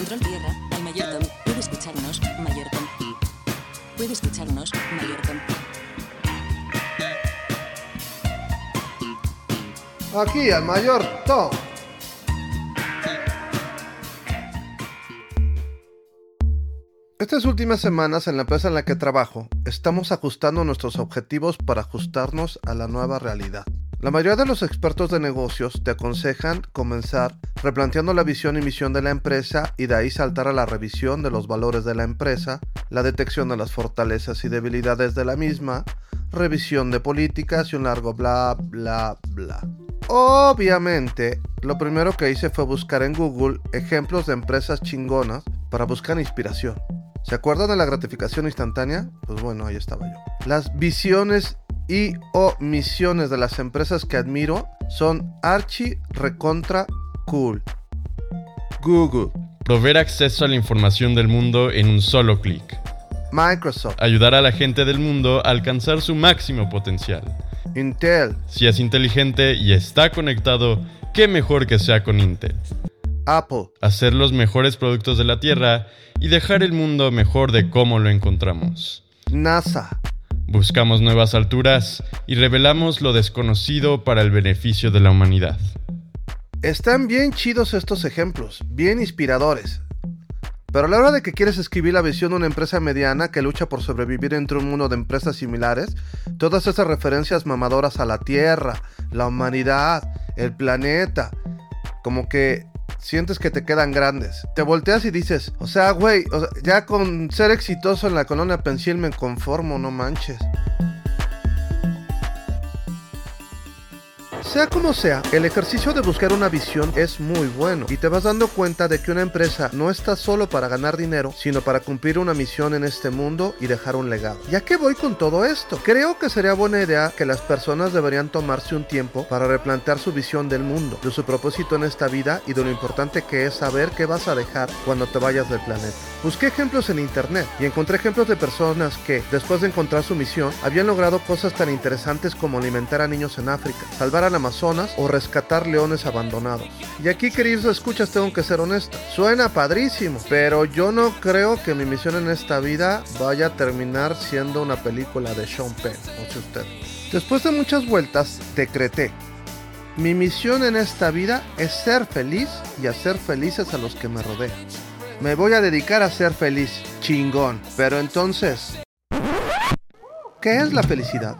Control 0.00 0.20
tierra, 0.20 0.56
al 0.74 0.82
Mayortom. 0.82 1.28
Puede 1.44 1.60
escucharnos, 1.60 2.22
Mayortom. 2.42 2.86
Puede 3.98 4.12
escucharnos, 4.14 4.72
Mayortom. 4.96 5.36
Aquí, 10.16 10.50
al 10.50 10.64
mayor 10.64 11.04
Tom. 11.26 11.50
Estas 17.18 17.44
últimas 17.44 17.82
semanas 17.82 18.26
en 18.26 18.36
la 18.36 18.42
empresa 18.44 18.68
en 18.68 18.74
la 18.74 18.86
que 18.86 18.96
trabajo, 18.96 19.48
estamos 19.66 20.12
ajustando 20.12 20.64
nuestros 20.64 20.98
objetivos 20.98 21.58
para 21.58 21.82
ajustarnos 21.82 22.58
a 22.66 22.74
la 22.74 22.88
nueva 22.88 23.18
realidad. 23.18 23.66
La 24.02 24.10
mayoría 24.10 24.36
de 24.36 24.46
los 24.46 24.62
expertos 24.62 25.10
de 25.10 25.20
negocios 25.20 25.82
te 25.84 25.90
aconsejan 25.90 26.62
comenzar 26.72 27.36
replanteando 27.62 28.14
la 28.14 28.22
visión 28.22 28.56
y 28.56 28.62
misión 28.62 28.94
de 28.94 29.02
la 29.02 29.10
empresa 29.10 29.74
y 29.76 29.88
de 29.88 29.94
ahí 29.94 30.10
saltar 30.10 30.48
a 30.48 30.54
la 30.54 30.64
revisión 30.64 31.22
de 31.22 31.30
los 31.30 31.46
valores 31.46 31.84
de 31.84 31.94
la 31.94 32.04
empresa, 32.04 32.60
la 32.88 33.02
detección 33.02 33.50
de 33.50 33.58
las 33.58 33.72
fortalezas 33.72 34.42
y 34.44 34.48
debilidades 34.48 35.14
de 35.14 35.26
la 35.26 35.36
misma, 35.36 35.84
revisión 36.30 36.90
de 36.90 37.00
políticas 37.00 37.74
y 37.74 37.76
un 37.76 37.82
largo 37.84 38.14
bla 38.14 38.56
bla 38.58 39.18
bla. 39.28 39.60
Obviamente, 40.08 41.38
lo 41.60 41.76
primero 41.76 42.16
que 42.16 42.30
hice 42.30 42.48
fue 42.48 42.64
buscar 42.64 43.02
en 43.02 43.12
Google 43.12 43.60
ejemplos 43.74 44.24
de 44.24 44.32
empresas 44.32 44.80
chingonas 44.80 45.44
para 45.70 45.84
buscar 45.84 46.18
inspiración. 46.18 46.80
¿Se 47.22 47.34
acuerdan 47.34 47.68
de 47.68 47.76
la 47.76 47.84
gratificación 47.84 48.46
instantánea? 48.46 49.10
Pues 49.26 49.42
bueno, 49.42 49.66
ahí 49.66 49.76
estaba 49.76 50.06
yo. 50.06 50.18
Las 50.46 50.74
visiones 50.78 51.58
y 51.90 52.14
o 52.32 52.54
misiones 52.60 53.30
de 53.30 53.36
las 53.36 53.58
empresas 53.58 54.04
que 54.04 54.16
admiro 54.16 54.68
son 54.88 55.34
archi 55.42 55.96
recontra 56.10 56.86
cool. 57.26 57.62
Google, 58.80 59.30
Proveer 59.64 59.98
acceso 59.98 60.44
a 60.44 60.48
la 60.48 60.54
información 60.54 61.14
del 61.14 61.28
mundo 61.28 61.70
en 61.70 61.88
un 61.88 62.00
solo 62.00 62.40
clic. 62.40 62.78
Microsoft, 63.32 63.96
Ayudar 64.00 64.34
a 64.34 64.40
la 64.40 64.52
gente 64.52 64.84
del 64.84 64.98
mundo 64.98 65.42
a 65.44 65.50
alcanzar 65.50 66.00
su 66.00 66.14
máximo 66.14 66.70
potencial. 66.70 67.22
Intel, 67.74 68.36
Si 68.48 68.66
es 68.66 68.78
inteligente 68.80 69.54
y 69.54 69.72
está 69.72 70.10
conectado, 70.10 70.80
qué 71.12 71.28
mejor 71.28 71.66
que 71.66 71.78
sea 71.78 72.04
con 72.04 72.20
Intel. 72.20 72.56
Apple, 73.26 73.68
Hacer 73.80 74.14
los 74.14 74.32
mejores 74.32 74.76
productos 74.76 75.18
de 75.18 75.24
la 75.24 75.40
Tierra 75.40 75.88
y 76.20 76.28
dejar 76.28 76.62
el 76.62 76.72
mundo 76.72 77.10
mejor 77.10 77.52
de 77.52 77.68
cómo 77.68 77.98
lo 77.98 78.10
encontramos. 78.10 79.04
NASA, 79.30 80.00
Buscamos 80.50 81.00
nuevas 81.00 81.36
alturas 81.36 82.02
y 82.26 82.34
revelamos 82.34 83.02
lo 83.02 83.12
desconocido 83.12 84.02
para 84.02 84.20
el 84.20 84.32
beneficio 84.32 84.90
de 84.90 84.98
la 84.98 85.12
humanidad. 85.12 85.60
Están 86.60 87.06
bien 87.06 87.32
chidos 87.32 87.72
estos 87.72 88.04
ejemplos, 88.04 88.64
bien 88.68 88.98
inspiradores. 88.98 89.80
Pero 90.72 90.86
a 90.86 90.88
la 90.88 90.98
hora 90.98 91.12
de 91.12 91.22
que 91.22 91.30
quieres 91.30 91.56
escribir 91.56 91.94
la 91.94 92.02
visión 92.02 92.32
de 92.32 92.38
una 92.38 92.46
empresa 92.46 92.80
mediana 92.80 93.30
que 93.30 93.42
lucha 93.42 93.68
por 93.68 93.80
sobrevivir 93.80 94.34
entre 94.34 94.58
un 94.58 94.68
mundo 94.68 94.88
de 94.88 94.96
empresas 94.96 95.36
similares, 95.36 95.94
todas 96.36 96.66
esas 96.66 96.84
referencias 96.84 97.46
mamadoras 97.46 98.00
a 98.00 98.04
la 98.04 98.18
Tierra, 98.18 98.82
la 99.12 99.28
humanidad, 99.28 100.12
el 100.36 100.52
planeta, 100.52 101.30
como 102.02 102.28
que 102.28 102.66
sientes 103.00 103.38
que 103.38 103.50
te 103.50 103.64
quedan 103.64 103.92
grandes. 103.92 104.46
Te 104.54 104.62
volteas 104.62 105.04
y 105.04 105.10
dices, 105.10 105.52
o 105.58 105.66
sea, 105.66 105.90
güey, 105.92 106.24
ya 106.62 106.86
con 106.86 107.30
ser 107.30 107.50
exitoso 107.50 108.06
en 108.06 108.14
la 108.14 108.24
colonia 108.24 108.62
Pensil 108.62 108.96
me 108.96 109.10
conformo, 109.10 109.78
no 109.78 109.90
manches. 109.90 110.38
Sea 114.52 114.66
como 114.66 114.92
sea, 114.92 115.22
el 115.30 115.44
ejercicio 115.44 115.92
de 115.92 116.00
buscar 116.00 116.32
una 116.32 116.48
visión 116.48 116.92
es 116.96 117.20
muy 117.20 117.46
bueno 117.46 117.86
y 117.88 117.96
te 117.96 118.08
vas 118.08 118.24
dando 118.24 118.48
cuenta 118.48 118.88
de 118.88 119.00
que 119.00 119.12
una 119.12 119.22
empresa 119.22 119.70
no 119.72 119.90
está 119.90 120.16
solo 120.16 120.48
para 120.48 120.66
ganar 120.66 120.96
dinero, 120.96 121.32
sino 121.36 121.60
para 121.60 121.78
cumplir 121.78 122.18
una 122.18 122.34
misión 122.34 122.74
en 122.74 122.82
este 122.82 123.10
mundo 123.10 123.54
y 123.60 123.68
dejar 123.68 123.94
un 123.94 124.10
legado. 124.10 124.40
¿Ya 124.50 124.62
qué 124.62 124.76
voy 124.76 124.96
con 124.96 125.16
todo 125.16 125.44
esto? 125.44 125.78
Creo 125.84 126.18
que 126.18 126.28
sería 126.28 126.54
buena 126.54 126.82
idea 126.82 127.12
que 127.16 127.26
las 127.26 127.40
personas 127.40 127.92
deberían 127.92 128.28
tomarse 128.28 128.74
un 128.74 128.82
tiempo 128.82 129.24
para 129.28 129.46
replantear 129.46 130.00
su 130.00 130.12
visión 130.12 130.48
del 130.48 130.64
mundo, 130.64 130.98
de 131.00 131.12
su 131.12 131.22
propósito 131.22 131.76
en 131.76 131.84
esta 131.84 132.08
vida 132.08 132.42
y 132.48 132.52
de 132.52 132.64
lo 132.64 132.72
importante 132.72 133.22
que 133.22 133.46
es 133.46 133.54
saber 133.54 133.90
qué 133.90 134.04
vas 134.04 134.26
a 134.26 134.34
dejar 134.34 134.68
cuando 134.84 135.06
te 135.06 135.20
vayas 135.20 135.48
del 135.48 135.60
planeta. 135.60 136.09
Busqué 136.22 136.48
ejemplos 136.48 136.90
en 136.90 136.98
internet 136.98 137.46
y 137.58 137.64
encontré 137.64 137.96
ejemplos 137.96 138.28
de 138.28 138.36
personas 138.36 138.98
que, 138.98 139.22
después 139.30 139.62
de 139.62 139.68
encontrar 139.68 140.02
su 140.02 140.14
misión, 140.14 140.52
habían 140.62 140.86
logrado 140.86 141.18
cosas 141.20 141.54
tan 141.54 141.70
interesantes 141.70 142.34
como 142.34 142.58
alimentar 142.58 143.00
a 143.00 143.08
niños 143.08 143.38
en 143.38 143.48
África, 143.48 143.78
salvar 143.96 144.24
al 144.24 144.34
Amazonas 144.34 144.92
o 144.98 145.08
rescatar 145.08 145.66
leones 145.66 146.04
abandonados. 146.04 146.68
Y 147.02 147.08
aquí, 147.08 147.30
queridos 147.30 147.64
escuchas, 147.64 148.10
tengo 148.10 148.32
que 148.34 148.42
ser 148.42 148.60
honesto. 148.60 148.98
Suena 149.14 149.48
padrísimo, 149.48 150.20
pero 150.28 150.66
yo 150.66 150.92
no 150.92 151.18
creo 151.20 151.62
que 151.62 151.74
mi 151.74 151.86
misión 151.86 152.14
en 152.16 152.28
esta 152.28 152.60
vida 152.60 153.02
vaya 153.18 153.46
a 153.46 153.56
terminar 153.56 154.14
siendo 154.14 154.60
una 154.60 154.76
película 154.82 155.32
de 155.32 155.46
Sean 155.46 155.72
Penn, 155.82 155.96
no 156.18 156.30
sé 156.30 156.38
usted. 156.38 156.64
Después 157.12 157.42
de 157.44 157.50
muchas 157.50 157.86
vueltas, 157.86 158.40
decreté. 158.54 159.10
Mi 159.96 160.12
misión 160.12 160.64
en 160.64 160.76
esta 160.76 161.10
vida 161.10 161.42
es 161.56 161.72
ser 161.72 162.04
feliz 162.04 162.48
y 162.82 162.88
hacer 162.88 163.16
felices 163.16 163.72
a 163.72 163.78
los 163.78 163.94
que 163.94 164.08
me 164.08 164.22
rodean. 164.22 164.52
Me 165.20 165.34
voy 165.34 165.52
a 165.52 165.60
dedicar 165.60 166.02
a 166.02 166.10
ser 166.10 166.32
feliz, 166.32 166.70
chingón. 167.00 167.60
Pero 167.76 167.98
entonces, 167.98 168.78
¿qué 170.40 170.56
es 170.56 170.72
la 170.72 170.82
felicidad? 170.82 171.36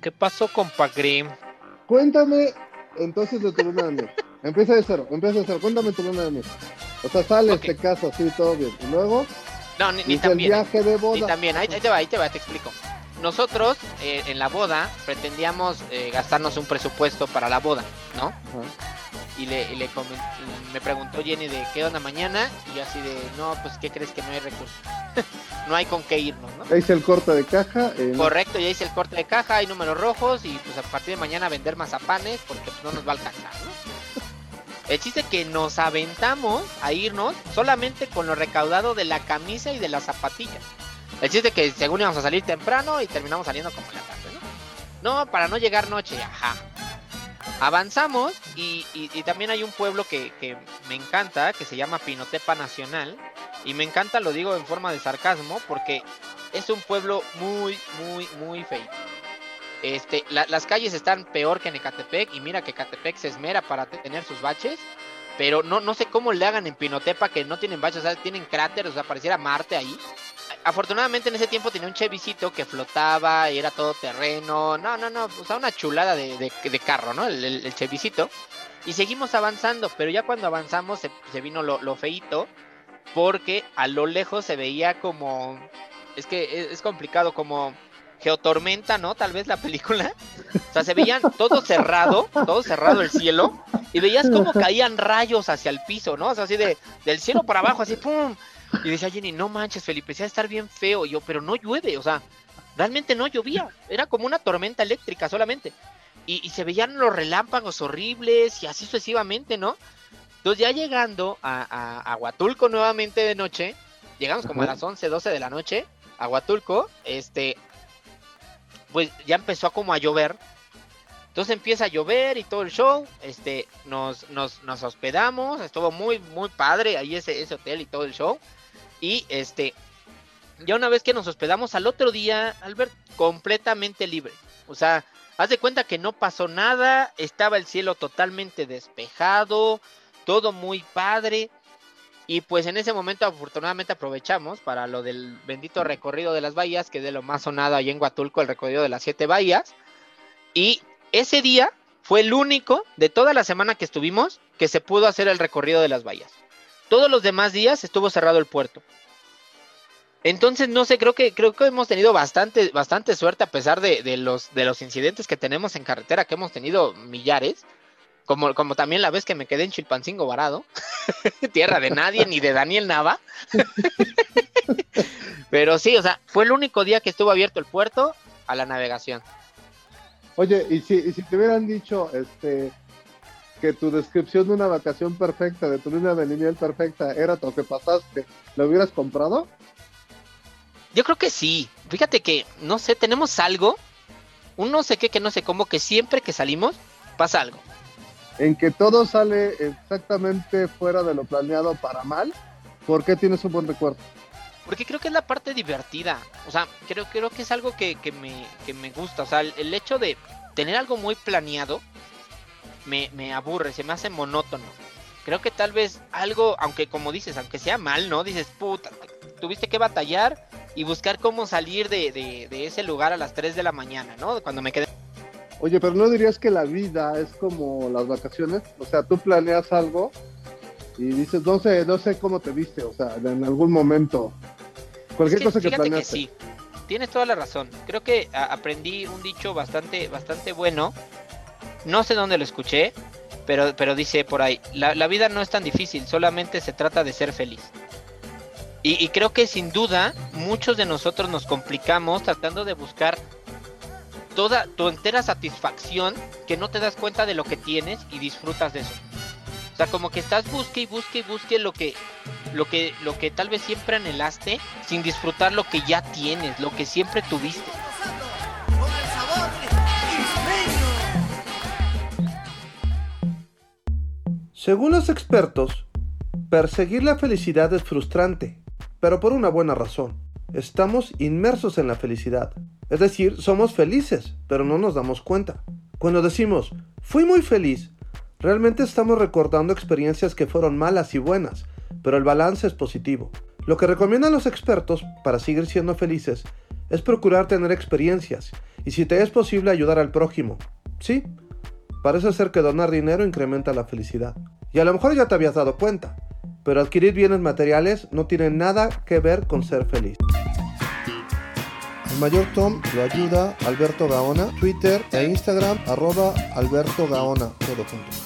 ¿Qué 0.00 0.10
pasó, 0.10 0.48
compa 0.48 0.88
Grim? 0.88 1.28
Cuéntame 1.86 2.52
entonces 2.98 3.40
de 3.42 3.52
tu 3.52 3.62
luna 3.64 3.84
de 3.84 3.92
miel. 3.92 4.10
Empieza 4.42 4.74
de 4.74 4.82
cero, 4.82 5.06
empieza 5.10 5.38
de 5.38 5.44
cero. 5.46 5.58
Cuéntame 5.62 5.92
tu 5.92 6.02
luna 6.02 6.24
de 6.24 6.30
miel. 6.32 6.44
O 7.04 7.08
sea, 7.08 7.22
sales, 7.22 7.56
Ok. 7.56 7.62
te 7.62 7.76
casas, 7.76 8.16
sí, 8.16 8.30
todo 8.36 8.56
bien. 8.56 8.72
Y 8.80 8.86
luego, 8.90 9.24
No, 9.78 9.92
ni, 9.92 9.98
ni 9.98 10.14
dice 10.14 10.26
el 10.26 10.30
también. 10.32 10.50
viaje 10.50 10.82
de 10.82 10.92
Ni 10.94 10.98
boda. 10.98 11.26
también. 11.26 11.56
Ahí, 11.56 11.68
ahí 11.72 11.80
te 11.80 11.88
va, 11.88 11.96
ahí 11.96 12.06
te 12.06 12.18
va, 12.18 12.28
te 12.28 12.38
explico. 12.38 12.72
Nosotros, 13.22 13.76
eh, 14.02 14.22
en 14.26 14.38
la 14.38 14.48
boda, 14.48 14.90
pretendíamos 15.06 15.78
eh, 15.90 16.10
gastarnos 16.12 16.56
un 16.56 16.66
presupuesto 16.66 17.26
para 17.28 17.48
la 17.48 17.60
boda, 17.60 17.84
¿no? 18.16 18.32
Y 19.38 19.46
le, 19.46 19.72
y 19.72 19.76
le 19.76 19.88
comen- 19.90 20.30
y 20.68 20.72
me 20.72 20.80
preguntó 20.80 21.22
Jenny 21.22 21.48
de 21.48 21.64
qué 21.72 21.84
onda 21.84 22.00
mañana. 22.00 22.50
Y 22.72 22.76
yo 22.76 22.82
así 22.82 23.00
de, 23.00 23.16
no, 23.38 23.54
pues, 23.62 23.78
¿qué 23.78 23.90
crees 23.90 24.10
que 24.10 24.22
no 24.22 24.28
hay 24.32 24.40
recursos? 24.40 24.74
no 25.68 25.74
hay 25.76 25.86
con 25.86 26.02
qué 26.02 26.18
irnos, 26.18 26.50
¿no? 26.56 26.76
Hice 26.76 26.92
el 26.92 27.02
corte 27.02 27.32
de 27.32 27.44
caja. 27.44 27.92
eh. 27.96 28.12
Correcto, 28.16 28.58
ya 28.58 28.68
hice 28.68 28.84
el 28.84 28.90
corte 28.90 29.16
de 29.16 29.24
caja, 29.24 29.56
hay 29.56 29.66
números 29.66 29.98
rojos 29.98 30.44
y 30.44 30.58
pues 30.64 30.76
a 30.78 30.82
partir 30.82 31.14
de 31.14 31.20
mañana 31.20 31.48
vender 31.48 31.76
mazapanes 31.76 32.40
porque 32.46 32.64
pues, 32.70 32.82
no 32.84 32.92
nos 32.92 33.06
va 33.06 33.12
a 33.12 33.14
alcanzar, 33.16 33.52
¿no? 33.64 33.72
El 34.88 34.98
chiste 35.00 35.20
es 35.20 35.26
que 35.26 35.44
nos 35.44 35.78
aventamos 35.78 36.62
a 36.82 36.92
irnos 36.92 37.34
solamente 37.54 38.08
con 38.08 38.26
lo 38.26 38.34
recaudado 38.34 38.94
de 38.94 39.04
la 39.04 39.20
camisa 39.20 39.72
y 39.72 39.78
de 39.78 39.88
las 39.88 40.04
zapatillas. 40.04 40.62
El 41.20 41.30
chiste 41.30 41.50
que 41.52 41.70
según 41.70 42.00
íbamos 42.00 42.18
a 42.18 42.22
salir 42.22 42.42
temprano 42.42 43.00
y 43.00 43.06
terminamos 43.06 43.46
saliendo 43.46 43.70
como 43.70 43.88
en 43.90 43.94
la 43.96 44.02
tarde, 44.02 44.22
¿no? 45.02 45.14
No, 45.24 45.30
para 45.30 45.48
no 45.48 45.56
llegar 45.58 45.88
noche, 45.88 46.20
ajá. 46.22 46.54
Avanzamos 47.60 48.32
y, 48.56 48.84
y- 48.92 49.22
también 49.22 49.50
hay 49.50 49.62
un 49.62 49.70
pueblo 49.70 50.04
que, 50.04 50.32
que 50.40 50.56
me 50.88 50.96
encanta, 50.96 51.52
que 51.52 51.64
se 51.64 51.76
llama 51.76 51.98
Pinotepa 51.98 52.54
Nacional. 52.56 53.16
Y 53.64 53.74
me 53.74 53.84
encanta, 53.84 54.18
lo 54.18 54.32
digo 54.32 54.56
en 54.56 54.66
forma 54.66 54.90
de 54.90 54.98
sarcasmo, 54.98 55.60
porque 55.68 56.02
es 56.52 56.68
un 56.70 56.80
pueblo 56.80 57.22
muy, 57.34 57.78
muy, 58.00 58.26
muy 58.40 58.64
feo. 58.64 58.80
Este, 59.82 60.24
la- 60.30 60.46
las 60.48 60.66
calles 60.66 60.92
están 60.92 61.24
peor 61.24 61.60
que 61.60 61.68
en 61.68 61.76
Ecatepec 61.76 62.34
y 62.34 62.40
mira 62.40 62.62
que 62.62 62.72
Ecatepec 62.72 63.16
se 63.16 63.28
esmera 63.28 63.62
para 63.62 63.86
te- 63.86 63.98
tener 63.98 64.24
sus 64.24 64.40
baches, 64.40 64.80
pero 65.38 65.62
no, 65.62 65.78
no 65.80 65.94
sé 65.94 66.06
cómo 66.06 66.32
le 66.32 66.44
hagan 66.46 66.66
en 66.66 66.74
Pinotepa 66.74 67.28
que 67.28 67.44
no 67.44 67.58
tienen 67.58 67.80
baches, 67.80 68.00
o 68.00 68.02
sea, 68.02 68.16
tienen 68.16 68.44
cráteres, 68.44 68.90
o 68.90 68.94
sea, 68.94 69.04
pareciera 69.04 69.38
Marte 69.38 69.76
ahí. 69.76 69.96
Afortunadamente 70.64 71.28
en 71.28 71.34
ese 71.34 71.48
tiempo 71.48 71.70
tenía 71.70 71.88
un 71.88 71.94
Chevycito 71.94 72.52
que 72.52 72.64
flotaba 72.64 73.50
y 73.50 73.58
era 73.58 73.70
todo 73.72 73.94
terreno, 73.94 74.78
no, 74.78 74.96
no, 74.96 75.10
no, 75.10 75.24
o 75.24 75.44
sea, 75.44 75.56
una 75.56 75.72
chulada 75.72 76.14
de, 76.14 76.38
de- 76.38 76.52
de 76.70 76.78
carro, 76.78 77.12
¿no? 77.14 77.26
El, 77.26 77.44
el, 77.44 77.66
el 77.66 77.74
Chevycito. 77.74 78.30
Y 78.86 78.92
seguimos 78.92 79.34
avanzando, 79.34 79.90
pero 79.96 80.10
ya 80.10 80.22
cuando 80.24 80.46
avanzamos 80.46 81.00
se, 81.00 81.10
se 81.32 81.40
vino 81.40 81.62
lo, 81.62 81.80
lo 81.82 81.96
feíto, 81.96 82.46
porque 83.14 83.64
a 83.76 83.86
lo 83.88 84.06
lejos 84.06 84.44
se 84.44 84.56
veía 84.56 85.00
como, 85.00 85.58
es 86.16 86.26
que 86.26 86.60
es, 86.60 86.72
es 86.72 86.82
complicado, 86.82 87.32
como 87.34 87.74
Geotormenta, 88.20 88.98
¿no? 88.98 89.14
Tal 89.16 89.32
vez 89.32 89.46
la 89.48 89.56
película. 89.56 90.12
O 90.70 90.72
sea, 90.72 90.84
se 90.84 90.94
veían 90.94 91.22
todo 91.36 91.60
cerrado, 91.62 92.28
todo 92.32 92.62
cerrado 92.62 93.00
el 93.02 93.10
cielo, 93.10 93.64
y 93.92 93.98
veías 94.00 94.30
cómo 94.30 94.52
caían 94.52 94.96
rayos 94.96 95.48
hacia 95.48 95.70
el 95.70 95.80
piso, 95.86 96.16
¿no? 96.16 96.28
O 96.28 96.34
sea, 96.34 96.44
así 96.44 96.56
de, 96.56 96.76
del 97.04 97.20
cielo 97.20 97.42
para 97.42 97.60
abajo, 97.60 97.82
así, 97.82 97.96
¡pum! 97.96 98.34
Y 98.84 98.90
decía 98.90 99.10
Jenny, 99.10 99.32
no 99.32 99.48
manches, 99.48 99.84
Felipe, 99.84 100.14
se 100.14 100.22
va 100.22 100.26
a 100.26 100.28
estar 100.28 100.48
bien 100.48 100.68
feo. 100.68 101.06
Y 101.06 101.10
yo, 101.10 101.20
pero 101.20 101.40
no 101.40 101.56
llueve, 101.56 101.96
o 101.98 102.02
sea, 102.02 102.22
realmente 102.76 103.14
no 103.14 103.26
llovía. 103.26 103.68
Era 103.88 104.06
como 104.06 104.26
una 104.26 104.38
tormenta 104.38 104.82
eléctrica 104.82 105.28
solamente. 105.28 105.72
Y, 106.26 106.40
y 106.44 106.50
se 106.50 106.64
veían 106.64 106.98
los 106.98 107.14
relámpagos 107.14 107.80
horribles 107.80 108.62
y 108.62 108.66
así 108.66 108.84
sucesivamente, 108.84 109.58
¿no? 109.58 109.76
Entonces 110.38 110.60
ya 110.60 110.72
llegando 110.72 111.38
a, 111.42 111.66
a, 111.70 112.12
a 112.12 112.16
Huatulco 112.16 112.68
nuevamente 112.68 113.20
de 113.20 113.34
noche, 113.34 113.76
llegamos 114.18 114.46
como 114.46 114.62
a 114.62 114.66
las 114.66 114.82
11, 114.82 115.08
12 115.08 115.30
de 115.30 115.40
la 115.40 115.50
noche 115.50 115.86
a 116.18 116.28
Huatulco, 116.28 116.88
este, 117.04 117.56
pues 118.92 119.10
ya 119.26 119.36
empezó 119.36 119.70
como 119.70 119.92
a 119.92 119.98
llover. 119.98 120.36
Entonces 121.28 121.54
empieza 121.54 121.86
a 121.86 121.88
llover 121.88 122.36
y 122.36 122.44
todo 122.44 122.62
el 122.62 122.70
show, 122.70 123.06
este, 123.22 123.66
nos, 123.86 124.28
nos, 124.30 124.62
nos 124.64 124.82
hospedamos, 124.82 125.60
estuvo 125.60 125.90
muy, 125.90 126.18
muy 126.18 126.50
padre 126.50 126.98
ahí 126.98 127.16
ese, 127.16 127.40
ese 127.40 127.54
hotel 127.54 127.80
y 127.80 127.86
todo 127.86 128.04
el 128.04 128.12
show. 128.12 128.38
Y 129.02 129.26
este, 129.28 129.74
ya 130.64 130.76
una 130.76 130.88
vez 130.88 131.02
que 131.02 131.12
nos 131.12 131.26
hospedamos 131.26 131.74
al 131.74 131.88
otro 131.88 132.12
día, 132.12 132.54
Albert, 132.60 132.92
completamente 133.16 134.06
libre. 134.06 134.32
O 134.68 134.76
sea, 134.76 135.04
haz 135.36 135.50
de 135.50 135.58
cuenta 135.58 135.82
que 135.82 135.98
no 135.98 136.12
pasó 136.12 136.46
nada, 136.46 137.12
estaba 137.18 137.56
el 137.56 137.66
cielo 137.66 137.96
totalmente 137.96 138.64
despejado, 138.64 139.80
todo 140.24 140.52
muy 140.52 140.84
padre. 140.94 141.50
Y 142.28 142.42
pues 142.42 142.66
en 142.66 142.76
ese 142.76 142.92
momento 142.92 143.26
afortunadamente 143.26 143.92
aprovechamos 143.92 144.60
para 144.60 144.86
lo 144.86 145.02
del 145.02 145.36
bendito 145.48 145.82
recorrido 145.82 146.32
de 146.32 146.40
las 146.40 146.54
bahías, 146.54 146.88
que 146.88 147.00
de 147.00 147.10
lo 147.10 147.22
más 147.22 147.42
sonado 147.42 147.74
ahí 147.74 147.90
en 147.90 148.00
Huatulco, 148.00 148.40
el 148.40 148.46
recorrido 148.46 148.84
de 148.84 148.88
las 148.88 149.02
siete 149.02 149.26
bahías. 149.26 149.74
Y 150.54 150.80
ese 151.10 151.42
día 151.42 151.72
fue 152.02 152.20
el 152.20 152.32
único 152.32 152.84
de 152.96 153.08
toda 153.08 153.34
la 153.34 153.42
semana 153.42 153.74
que 153.74 153.84
estuvimos 153.84 154.38
que 154.58 154.68
se 154.68 154.80
pudo 154.80 155.08
hacer 155.08 155.26
el 155.26 155.40
recorrido 155.40 155.82
de 155.82 155.88
las 155.88 156.04
bahías. 156.04 156.30
Todos 156.92 157.10
los 157.10 157.22
demás 157.22 157.54
días 157.54 157.84
estuvo 157.84 158.10
cerrado 158.10 158.36
el 158.36 158.44
puerto. 158.44 158.82
Entonces, 160.24 160.68
no 160.68 160.84
sé, 160.84 160.98
creo 160.98 161.14
que, 161.14 161.32
creo 161.32 161.54
que 161.54 161.64
hemos 161.64 161.88
tenido 161.88 162.12
bastante, 162.12 162.68
bastante 162.68 163.16
suerte 163.16 163.44
a 163.44 163.50
pesar 163.50 163.80
de, 163.80 164.02
de, 164.02 164.18
los, 164.18 164.52
de 164.52 164.66
los 164.66 164.82
incidentes 164.82 165.26
que 165.26 165.38
tenemos 165.38 165.74
en 165.74 165.84
carretera, 165.84 166.26
que 166.26 166.34
hemos 166.34 166.52
tenido 166.52 166.92
millares. 166.92 167.64
Como, 168.26 168.52
como 168.52 168.74
también 168.74 169.00
la 169.00 169.08
vez 169.08 169.24
que 169.24 169.34
me 169.34 169.46
quedé 169.46 169.64
en 169.64 169.70
Chilpancingo 169.70 170.26
varado. 170.26 170.66
Tierra 171.54 171.80
de 171.80 171.88
nadie, 171.88 172.26
ni 172.26 172.40
de 172.40 172.52
Daniel 172.52 172.86
Nava. 172.86 173.20
Pero 175.50 175.78
sí, 175.78 175.96
o 175.96 176.02
sea, 176.02 176.20
fue 176.26 176.44
el 176.44 176.52
único 176.52 176.84
día 176.84 177.00
que 177.00 177.08
estuvo 177.08 177.30
abierto 177.30 177.58
el 177.58 177.64
puerto 177.64 178.14
a 178.46 178.54
la 178.54 178.66
navegación. 178.66 179.22
Oye, 180.36 180.66
y 180.68 180.80
si, 180.80 180.96
y 180.96 181.12
si 181.14 181.22
te 181.22 181.36
hubieran 181.38 181.66
dicho 181.66 182.10
este 182.12 182.70
que 183.62 183.72
tu 183.72 183.92
descripción 183.92 184.48
de 184.48 184.54
una 184.54 184.66
vacación 184.66 185.14
perfecta, 185.14 185.70
de 185.70 185.78
tu 185.78 185.88
luna 185.88 186.16
de 186.16 186.26
lineal 186.26 186.56
perfecta, 186.56 187.12
era 187.12 187.38
lo 187.40 187.54
que 187.54 187.62
pasaste, 187.62 188.26
¿lo 188.56 188.66
hubieras 188.66 188.90
comprado? 188.90 189.46
Yo 190.94 191.04
creo 191.04 191.16
que 191.16 191.30
sí. 191.30 191.68
Fíjate 191.88 192.22
que, 192.22 192.44
no 192.60 192.80
sé, 192.80 192.96
tenemos 192.96 193.38
algo, 193.38 193.76
un 194.56 194.72
no 194.72 194.82
sé 194.82 194.96
qué, 194.96 195.10
que 195.10 195.20
no 195.20 195.30
sé 195.30 195.42
cómo, 195.42 195.66
que 195.66 195.78
siempre 195.78 196.20
que 196.20 196.32
salimos 196.32 196.74
pasa 197.16 197.40
algo. 197.40 197.60
En 198.40 198.56
que 198.56 198.72
todo 198.72 199.06
sale 199.06 199.54
exactamente 199.60 200.66
fuera 200.66 201.04
de 201.04 201.14
lo 201.14 201.22
planeado 201.22 201.76
para 201.76 202.02
mal, 202.02 202.34
¿por 202.84 203.04
qué 203.04 203.14
tienes 203.14 203.44
un 203.44 203.52
buen 203.52 203.68
recuerdo? 203.68 203.98
Porque 204.66 204.84
creo 204.84 204.98
que 204.98 205.06
es 205.06 205.14
la 205.14 205.24
parte 205.24 205.54
divertida. 205.54 206.18
O 206.48 206.50
sea, 206.50 206.66
creo, 206.88 207.04
creo 207.04 207.30
que 207.30 207.42
es 207.42 207.52
algo 207.52 207.76
que, 207.76 207.94
que, 207.94 208.10
me, 208.10 208.44
que 208.66 208.74
me 208.74 208.90
gusta. 208.90 209.22
O 209.22 209.26
sea, 209.26 209.40
el, 209.40 209.54
el 209.56 209.72
hecho 209.72 210.00
de 210.00 210.16
tener 210.56 210.74
algo 210.74 210.96
muy 210.96 211.14
planeado 211.14 211.80
me, 212.86 213.10
me 213.14 213.32
aburre, 213.32 213.72
se 213.72 213.84
me 213.84 213.92
hace 213.92 214.10
monótono. 214.10 214.64
Creo 215.24 215.40
que 215.40 215.50
tal 215.50 215.72
vez 215.72 216.00
algo, 216.10 216.56
aunque 216.58 216.88
como 216.88 217.12
dices, 217.12 217.36
aunque 217.36 217.58
sea 217.58 217.78
mal, 217.78 218.08
¿no? 218.08 218.24
Dices, 218.24 218.48
puta, 218.58 218.90
tuviste 219.40 219.68
que 219.68 219.78
batallar 219.78 220.48
y 220.74 220.84
buscar 220.84 221.18
cómo 221.18 221.46
salir 221.46 221.88
de, 221.88 222.10
de, 222.10 222.48
de, 222.48 222.66
ese 222.66 222.82
lugar 222.82 223.12
a 223.12 223.16
las 223.16 223.34
3 223.34 223.54
de 223.54 223.62
la 223.62 223.72
mañana, 223.72 224.16
¿no? 224.18 224.40
Cuando 224.42 224.62
me 224.62 224.72
quedé. 224.72 224.88
Oye, 225.60 225.78
pero 225.78 225.94
no 225.94 226.10
dirías 226.10 226.40
que 226.40 226.50
la 226.50 226.64
vida 226.64 227.18
es 227.20 227.28
como 227.34 227.88
las 227.90 228.08
vacaciones, 228.08 228.62
o 228.80 228.84
sea, 228.84 229.04
tú 229.04 229.16
planeas 229.16 229.72
algo 229.72 230.10
y 230.98 231.04
dices, 231.04 231.46
no 231.46 231.60
sé, 231.60 231.86
no 231.86 231.98
sé 231.98 232.18
cómo 232.18 232.40
te 232.40 232.50
viste, 232.50 232.82
o 232.82 232.92
sea, 232.92 233.14
en 233.16 233.44
algún 233.44 233.70
momento, 233.70 234.32
cualquier 235.16 235.40
es 235.40 235.40
que, 235.40 235.44
cosa 235.44 235.60
que 235.60 235.70
planeaste. 235.70 236.16
Que 236.16 236.22
sí, 236.22 236.30
tienes 236.88 237.10
toda 237.10 237.26
la 237.26 237.34
razón. 237.34 237.70
Creo 237.86 238.02
que 238.02 238.28
aprendí 238.32 239.06
un 239.06 239.22
dicho 239.22 239.54
bastante, 239.54 240.08
bastante 240.08 240.52
bueno. 240.52 240.92
No 241.84 242.04
sé 242.04 242.14
dónde 242.14 242.38
lo 242.38 242.44
escuché, 242.44 242.92
pero, 243.46 243.74
pero 243.76 243.94
dice 243.94 244.24
por 244.24 244.42
ahí, 244.42 244.60
la, 244.72 244.94
la 244.94 245.06
vida 245.06 245.28
no 245.28 245.40
es 245.40 245.50
tan 245.50 245.64
difícil, 245.64 246.06
solamente 246.06 246.60
se 246.60 246.72
trata 246.72 247.04
de 247.04 247.12
ser 247.12 247.32
feliz. 247.32 247.60
Y, 248.84 249.08
creo 249.08 249.32
que 249.32 249.46
sin 249.46 249.70
duda 249.70 250.12
muchos 250.32 250.76
de 250.76 250.86
nosotros 250.86 251.30
nos 251.30 251.46
complicamos 251.46 252.24
tratando 252.24 252.64
de 252.64 252.72
buscar 252.74 253.16
toda 254.34 254.66
tu 254.76 254.88
entera 254.88 255.22
satisfacción 255.22 256.14
que 256.48 256.56
no 256.56 256.68
te 256.68 256.80
das 256.80 256.96
cuenta 256.96 257.24
de 257.24 257.34
lo 257.34 257.44
que 257.44 257.56
tienes 257.56 258.00
y 258.10 258.18
disfrutas 258.18 258.72
de 258.72 258.80
eso. 258.80 258.94
O 259.72 259.76
sea, 259.76 259.86
como 259.86 260.10
que 260.10 260.18
estás 260.18 260.50
busque 260.50 260.80
y 260.80 260.86
busque 260.86 261.20
y 261.20 261.22
busque 261.22 261.60
lo 261.60 261.72
que, 261.72 261.94
lo 262.54 262.64
que, 262.64 262.92
lo 263.04 263.16
que 263.16 263.30
tal 263.30 263.48
vez 263.48 263.62
siempre 263.62 263.96
anhelaste 263.96 264.58
sin 264.84 265.04
disfrutar 265.04 265.52
lo 265.52 265.62
que 265.62 265.80
ya 265.86 266.02
tienes, 266.02 266.58
lo 266.58 266.74
que 266.74 266.84
siempre 266.84 267.22
tuviste. 267.22 267.70
Según 274.54 274.92
los 274.92 275.08
expertos, 275.08 275.86
perseguir 276.50 277.02
la 277.02 277.16
felicidad 277.16 277.72
es 277.72 277.82
frustrante, 277.82 278.60
pero 279.00 279.18
por 279.18 279.32
una 279.32 279.48
buena 279.48 279.74
razón. 279.74 280.18
Estamos 280.52 281.14
inmersos 281.18 281.78
en 281.78 281.86
la 281.86 281.94
felicidad. 281.94 282.52
Es 282.90 283.00
decir, 283.00 283.40
somos 283.40 283.72
felices, 283.72 284.36
pero 284.48 284.62
no 284.62 284.76
nos 284.76 284.94
damos 284.94 285.22
cuenta. 285.22 285.64
Cuando 285.98 286.20
decimos, 286.20 286.70
fui 287.00 287.24
muy 287.24 287.40
feliz, 287.40 287.92
realmente 288.40 288.82
estamos 288.82 289.18
recordando 289.18 289.72
experiencias 289.72 290.34
que 290.34 290.46
fueron 290.46 290.76
malas 290.76 291.14
y 291.14 291.18
buenas, 291.18 291.64
pero 292.02 292.18
el 292.18 292.22
balance 292.22 292.66
es 292.66 292.74
positivo. 292.74 293.30
Lo 293.66 293.78
que 293.78 293.86
recomiendan 293.86 294.32
los 294.32 294.44
expertos 294.44 295.02
para 295.24 295.38
seguir 295.38 295.64
siendo 295.64 295.94
felices 295.94 296.44
es 296.90 297.00
procurar 297.00 297.48
tener 297.48 297.72
experiencias 297.72 298.52
y 298.84 298.90
si 298.90 299.06
te 299.06 299.22
es 299.22 299.30
posible 299.30 299.70
ayudar 299.70 299.98
al 299.98 300.10
prójimo. 300.10 300.58
Sí, 301.00 301.24
parece 302.02 302.32
ser 302.32 302.50
que 302.50 302.60
donar 302.60 302.90
dinero 302.90 303.24
incrementa 303.24 303.72
la 303.72 303.84
felicidad. 303.84 304.34
Y 304.72 304.80
a 304.80 304.84
lo 304.84 304.92
mejor 304.92 305.14
ya 305.14 305.26
te 305.26 305.34
habías 305.34 305.54
dado 305.54 305.76
cuenta, 305.76 306.16
pero 306.64 306.80
adquirir 306.80 307.14
bienes 307.14 307.40
materiales 307.40 308.08
no 308.10 308.26
tiene 308.26 308.50
nada 308.50 308.88
que 309.04 309.20
ver 309.20 309.46
con 309.46 309.62
ser 309.62 309.86
feliz. 309.86 310.16
El 312.12 312.18
mayor 312.18 312.46
Tom 312.54 312.80
lo 312.94 313.02
ayuda 313.02 313.56
Alberto 313.66 314.06
Gaona, 314.08 314.48
Twitter 314.60 315.02
e 315.12 315.24
Instagram 315.24 315.78
arroba 315.86 316.34
Alberto 316.54 317.08
Gaona, 317.08 317.50
todo 317.58 317.84
junto. 317.84 318.21